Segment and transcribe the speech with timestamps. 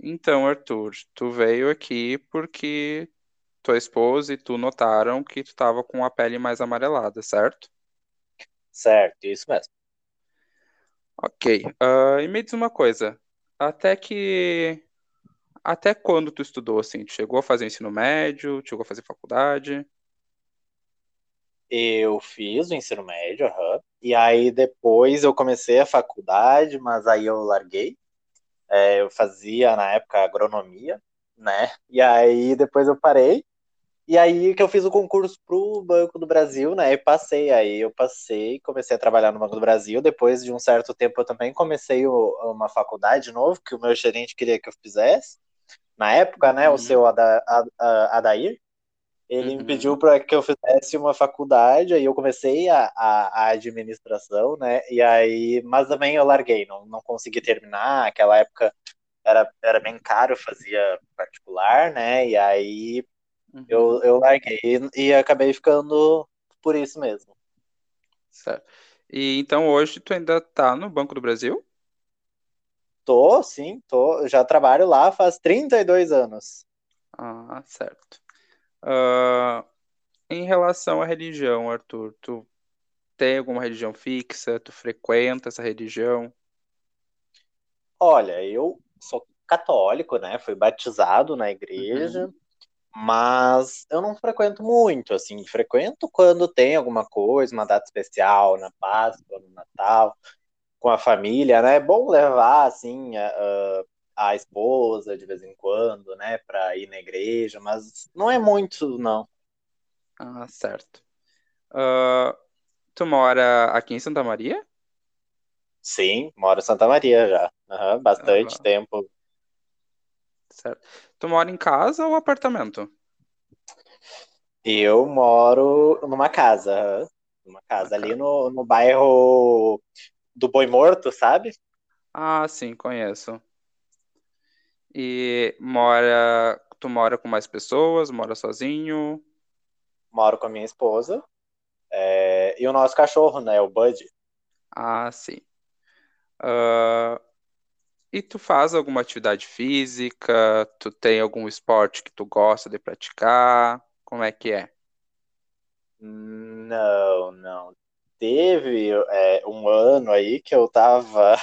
[0.00, 3.08] Então, Arthur, tu veio aqui porque
[3.62, 7.70] tua esposa e tu notaram que tu tava com a pele mais amarelada, certo?
[8.72, 9.72] Certo, isso mesmo.
[11.16, 11.74] Ok.
[11.80, 13.20] Ah, e me diz uma coisa,
[13.58, 14.82] até que
[15.64, 17.04] até quando tu estudou assim?
[17.04, 18.62] Tu chegou a fazer ensino médio?
[18.66, 19.86] Chegou a fazer faculdade?
[21.70, 23.80] Eu fiz o ensino médio, aham.
[24.02, 27.96] E aí depois eu comecei a faculdade, mas aí eu larguei.
[28.70, 31.00] É, eu fazia na época agronomia,
[31.36, 31.70] né?
[31.88, 33.44] E aí depois eu parei.
[34.08, 36.92] E aí que eu fiz o concurso pro Banco do Brasil, né?
[36.92, 37.50] E passei.
[37.52, 40.00] Aí eu passei, comecei a trabalhar no Banco do Brasil.
[40.02, 43.80] Depois de um certo tempo eu também comecei o- uma faculdade de novo, que o
[43.80, 45.38] meu gerente queria que eu fizesse.
[45.98, 46.68] Na época, né?
[46.68, 47.44] O Uhum, seu Ada-
[48.12, 48.60] Adair.
[49.28, 53.44] Ele me pediu uhum, para que eu fizesse uma faculdade, aí eu comecei a, a,
[53.46, 54.80] a administração, né?
[54.90, 58.06] E aí, mas também eu larguei, não, não consegui terminar.
[58.08, 58.74] Aquela época
[59.24, 62.28] era, era bem caro, fazia particular, né?
[62.28, 63.04] E aí
[63.54, 63.66] uhum.
[63.68, 66.28] eu, eu larguei e, e acabei ficando
[66.62, 67.36] por isso mesmo.
[68.30, 68.66] Certo.
[69.10, 71.64] E então hoje tu ainda tá no Banco do Brasil?
[73.04, 74.28] Tô, sim, tô.
[74.28, 76.64] Já trabalho lá faz 32 anos.
[77.18, 78.18] Ah, certo.
[78.82, 79.64] Ah,
[80.30, 82.46] em relação à religião, Arthur, tu
[83.16, 84.60] tem alguma religião fixa?
[84.60, 86.32] Tu frequenta essa religião?
[88.00, 90.38] Olha, eu sou católico, né?
[90.38, 92.26] Fui batizado na igreja.
[92.26, 92.34] Uhum,
[92.94, 98.70] Mas eu não frequento muito, assim, frequento quando tem alguma coisa, uma data especial, na
[98.80, 100.16] Páscoa, no Natal,
[100.80, 101.76] com a família, né?
[101.76, 103.84] É bom levar, assim, a,
[104.16, 106.67] a, esposa de vez em quando, né, para
[107.20, 109.28] igreja, mas não é muito, não.
[110.18, 111.02] Ah, certo.
[111.72, 112.36] Ah,
[112.94, 114.66] tu mora aqui em Santa Maria?
[115.82, 119.08] Sim, moro em Santa Maria já, Aham, bastante Aham, tempo.
[120.50, 120.86] certo.
[121.18, 122.90] Tu mora em casa ou apartamento?
[124.64, 127.08] Eu moro numa casa,
[127.44, 129.80] numa Uma casa ali no, no bairro
[130.34, 131.50] do Boi Morto, sabe?
[132.12, 133.40] Ah, sim, conheço.
[134.94, 138.10] E mora, tu mora com mais pessoas?
[138.10, 139.22] Mora sozinho?
[140.10, 141.22] Moro com a minha esposa,
[141.92, 143.96] é, e o nosso cachorro, né, o Bud.
[144.70, 145.38] Ah, sim.
[146.40, 147.20] Ah,
[148.12, 150.66] e tu faz alguma atividade física?
[150.78, 153.84] Tu tem algum esporte que tu gosta de praticar?
[154.04, 154.72] Como é que é?
[156.00, 157.76] Não, não.
[158.18, 161.36] Teve é, um ano aí que eu tava,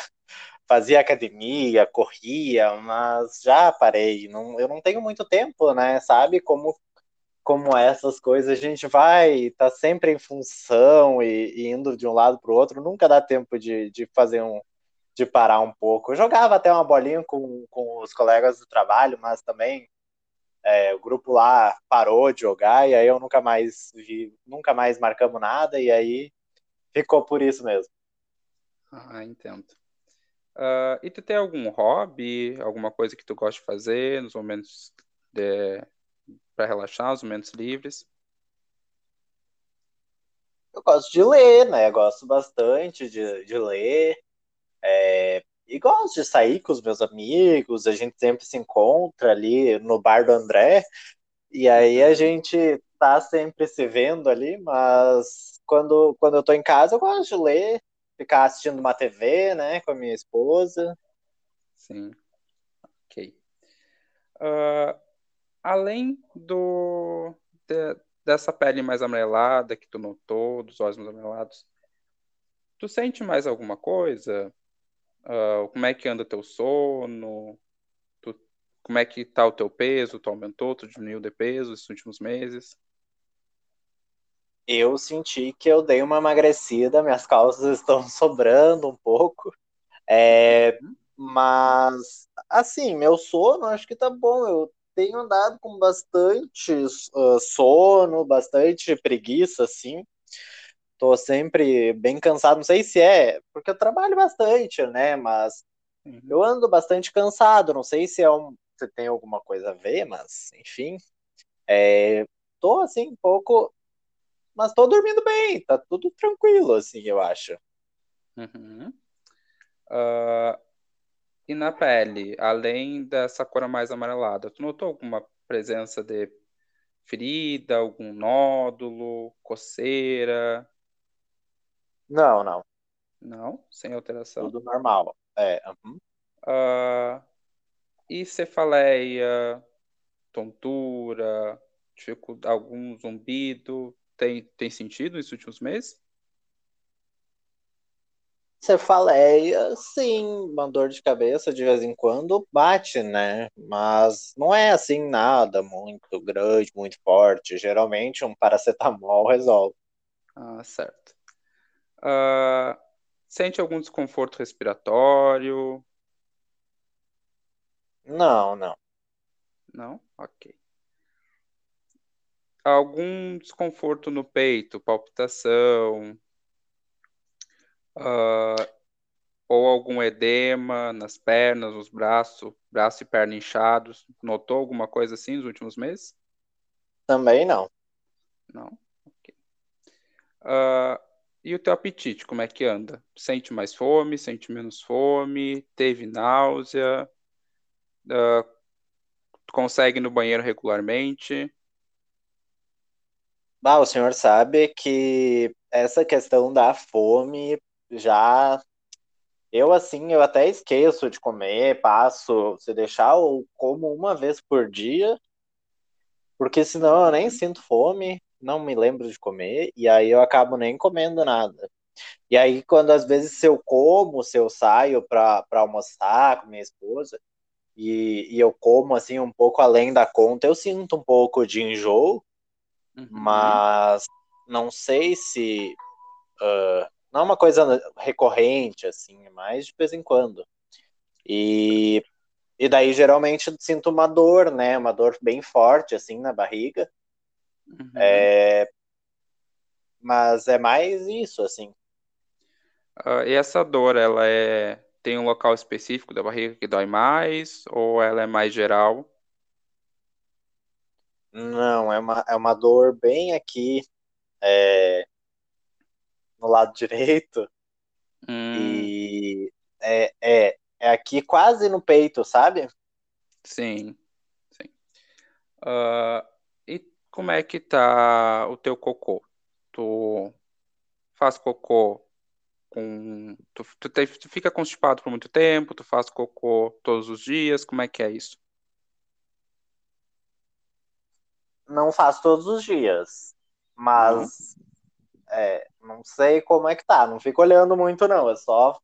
[0.68, 4.28] fazia academia, corria, mas já parei.
[4.28, 6.00] Não, eu não tenho muito tempo, né?
[6.00, 6.76] Sabe como,
[7.44, 12.14] como essas coisas a gente vai, tá sempre em função e, e indo de um
[12.14, 14.60] lado pro outro, nunca dá tempo de, de fazer um,
[15.16, 16.12] de parar um pouco.
[16.12, 19.88] Eu jogava até uma bolinha com, com os colegas do trabalho, mas também
[20.64, 25.00] é, o grupo lá parou de jogar e aí eu nunca mais vi, nunca mais
[25.00, 26.34] marcamos nada e aí
[26.92, 27.92] ficou por isso mesmo.
[28.92, 29.66] Ah, entendo.
[30.56, 34.94] Ah, e tu tem algum hobby, alguma coisa que tu gosta de fazer nos momentos
[35.34, 35.82] de,
[36.56, 38.08] para relaxar, nos momentos livres?
[40.74, 41.90] Eu gosto de ler, né?
[41.92, 44.16] Gosto bastante de, de ler.
[44.84, 47.88] É, e gosto de sair com os meus amigos.
[47.88, 50.84] A gente sempre se encontra ali no bar do André.
[51.52, 56.54] E aí a Uhum, gente tá sempre se vendo ali, mas quando, quando eu tô
[56.54, 57.82] em casa eu gosto de ler,
[58.18, 60.98] ficar assistindo uma TV, né, com a minha esposa.
[61.76, 62.12] sim,
[63.06, 63.36] ok.
[64.40, 65.00] Ah,
[65.64, 67.36] além do
[67.68, 71.66] de- dessa pele mais amarelada que tu notou, dos olhos mais amarelados,
[72.78, 74.54] tu sente mais alguma coisa?
[75.26, 77.60] Ah, como é que anda teu sono?
[78.22, 78.40] Tu-
[78.84, 80.20] como é que tá o teu peso?
[80.20, 82.78] Tu aumentou, tu diminuiu de peso esses últimos meses?
[84.68, 89.52] Eu senti que eu dei uma emagrecida, minhas calças estão sobrando um pouco.
[90.10, 94.48] É, Uhum, mas, assim, meu sono acho que tá bom.
[94.48, 100.06] Eu tenho andado com bastante uh, sono, bastante preguiça, assim.
[100.98, 102.58] Tô sempre bem cansado.
[102.58, 105.16] Não sei se é, porque eu trabalho bastante, né?
[105.16, 105.64] Mas
[106.06, 107.74] uhum, eu ando bastante cansado.
[107.74, 110.98] Não sei se é um, se tem alguma coisa a ver, mas, enfim.
[111.68, 112.26] É,
[112.60, 113.74] tô, assim, um pouco.
[114.56, 117.58] Mas tô dormindo bem, tá tudo tranquilo, assim, eu acho.
[118.38, 118.94] uhum.
[119.90, 120.60] Ah,
[121.48, 126.32] e na pele, além dessa cor mais amarelada, tu notou alguma presença de
[127.06, 130.70] ferida, algum nódulo, coceira?
[132.10, 132.64] Não, não.
[133.22, 134.52] Não, sem alteração.
[134.52, 135.16] Tudo normal.
[135.38, 135.98] É, uhum.
[136.48, 137.22] Ah,
[138.10, 139.64] e cefaleia,
[140.34, 141.62] tontura,
[142.46, 146.00] algum zumbido, tem, tem sentido nesses últimos meses?
[148.60, 153.48] Cefaleia, sim, uma dor de cabeça de vez em quando bate, né?
[153.56, 157.58] Mas não é assim nada muito grande, muito forte.
[157.58, 159.76] Geralmente um paracetamol resolve.
[160.36, 161.14] Ah, certo.
[162.04, 162.78] Uh,
[163.28, 165.84] sente algum desconforto respiratório?
[168.06, 168.76] Não, não.
[169.74, 170.02] Não?
[170.18, 170.56] Ok.
[172.66, 176.18] Algum desconforto no peito, palpitação,
[177.96, 178.68] uh,
[179.48, 184.08] ou algum edema nas pernas, nos braços, braço e perna inchados?
[184.22, 186.16] Notou alguma coisa assim nos últimos meses?
[187.06, 187.70] Também não.
[188.52, 188.78] Não?
[189.06, 189.36] Ok.
[190.42, 191.00] Uh,
[191.44, 193.04] e o teu apetite, como é que anda?
[193.16, 197.08] Sente mais fome, sente menos fome, teve náusea,
[198.08, 198.56] uh,
[199.52, 201.54] consegue ir no banheiro regularmente?
[203.66, 207.60] Bah, o senhor sabe que essa questão da fome
[207.90, 208.62] já
[209.52, 214.70] eu assim, eu até esqueço de comer, passo, se deixar eu como uma vez por
[214.70, 215.20] dia,
[216.38, 220.58] porque senão eu nem sinto fome, não me lembro de comer e aí eu acabo
[220.58, 221.68] nem comendo nada.
[222.30, 226.62] E aí quando às vezes se eu como, se eu saio para almoçar com minha
[226.62, 227.20] esposa
[227.76, 231.64] e, e eu como assim um pouco além da conta, eu sinto um pouco de
[231.64, 232.24] enjoo,
[232.98, 233.08] uhum.
[233.12, 234.06] mas
[234.48, 235.76] não sei se
[236.42, 240.46] uh, não é uma coisa recorrente, assim, é mais de vez em quando.
[241.26, 242.04] E,
[242.60, 244.78] e daí, geralmente, sinto uma dor, né?
[244.78, 246.90] Uma dor bem forte, assim, na barriga.
[247.68, 247.92] Uhum.
[247.96, 248.70] É,
[250.02, 251.74] mas é mais isso, assim.
[253.06, 257.64] Uh, e essa dor, ela é tem um local específico da barriga que dói mais
[257.70, 259.08] ou ela é mais geral?
[261.36, 263.82] Não, é uma, é uma dor bem aqui.
[264.42, 265.06] É,
[266.40, 267.46] no lado direito.
[268.26, 268.56] Hum.
[268.56, 272.70] E é, é, é aqui quase no peito, sabe?
[273.44, 273.98] Sim,
[274.50, 274.70] sim.
[275.58, 276.26] Uh,
[276.66, 276.80] e
[277.12, 279.22] como é que tá o teu cocô?
[279.74, 280.34] Tu
[281.16, 282.02] faz cocô
[282.70, 283.36] com.
[283.54, 285.76] Tu, tu, te, tu fica constipado por muito tempo?
[285.76, 287.66] Tu faz cocô todos os dias?
[287.66, 288.38] Como é que é isso?
[291.68, 293.36] Não faço todos os dias,
[293.76, 294.56] mas
[295.30, 298.80] é, não sei como é que tá, não fico olhando muito, não, é só.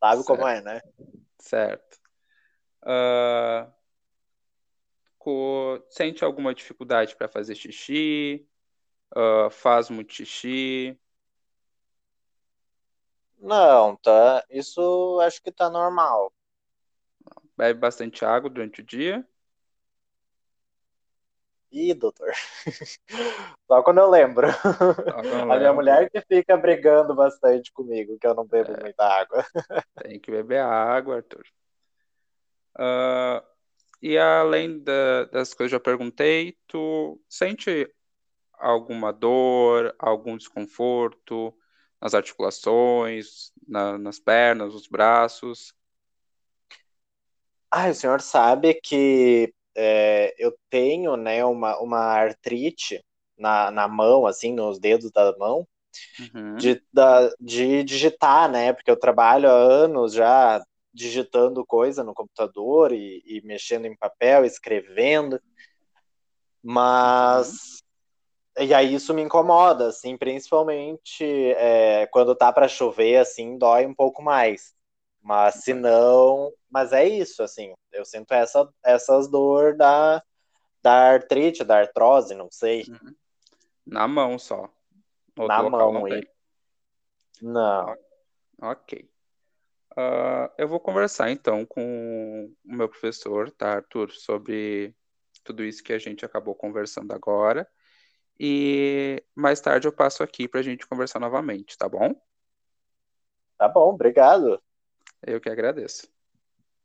[0.00, 0.26] Sabe certo.
[0.26, 0.80] como é, né?
[1.38, 2.00] Certo.
[2.82, 3.70] Uh,
[5.90, 8.48] sente alguma dificuldade para fazer xixi?
[9.14, 10.98] Uh, faz muito xixi?
[13.38, 14.44] Não, tá.
[14.50, 16.32] Isso acho que tá normal.
[17.56, 19.26] Bebe bastante água durante o dia?
[21.72, 22.32] Ih, doutor.
[23.66, 24.48] Só quando eu lembro.
[24.48, 29.44] a minha mulher que fica brigando bastante comigo, que eu não bebo é, muita água.
[30.02, 31.44] Tem que beber água, Arthur.
[32.76, 33.44] Uh,
[34.02, 37.88] e além da, das coisas que eu já perguntei, tu sente
[38.54, 41.54] alguma dor, algum desconforto
[42.00, 45.74] nas articulações, na, nas pernas, nos braços?
[47.70, 53.04] Ah, o senhor sabe que é, eu tenho né, uma, uma artrite
[53.38, 55.66] na, na mão, assim, nos dedos da mão,
[56.34, 56.56] uhum.
[56.56, 58.72] de, da, de digitar, né?
[58.72, 60.62] Porque eu trabalho há anos já
[60.92, 65.40] digitando coisa no computador e, e mexendo em papel, escrevendo,
[66.62, 67.80] mas
[68.58, 68.64] uhum.
[68.64, 73.94] e aí isso me incomoda, assim, principalmente é, quando tá para chover, assim, dói um
[73.94, 74.74] pouco mais.
[75.22, 80.22] Mas se não, mas é isso, assim, eu sinto essa, essas dor da,
[80.82, 82.84] da artrite, da artrose, não sei.
[82.88, 83.14] Uhum.
[83.86, 84.68] Na mão só.
[85.36, 86.28] No Na mão, não, e...
[87.42, 87.96] não.
[88.62, 89.08] Ok.
[89.92, 94.94] Uh, eu vou conversar então com o meu professor, tá, Arthur, sobre
[95.44, 97.68] tudo isso que a gente acabou conversando agora.
[98.38, 102.14] E mais tarde eu passo aqui para a gente conversar novamente, tá bom?
[103.58, 104.62] Tá bom, obrigado.
[105.26, 106.06] Eu que agradeço.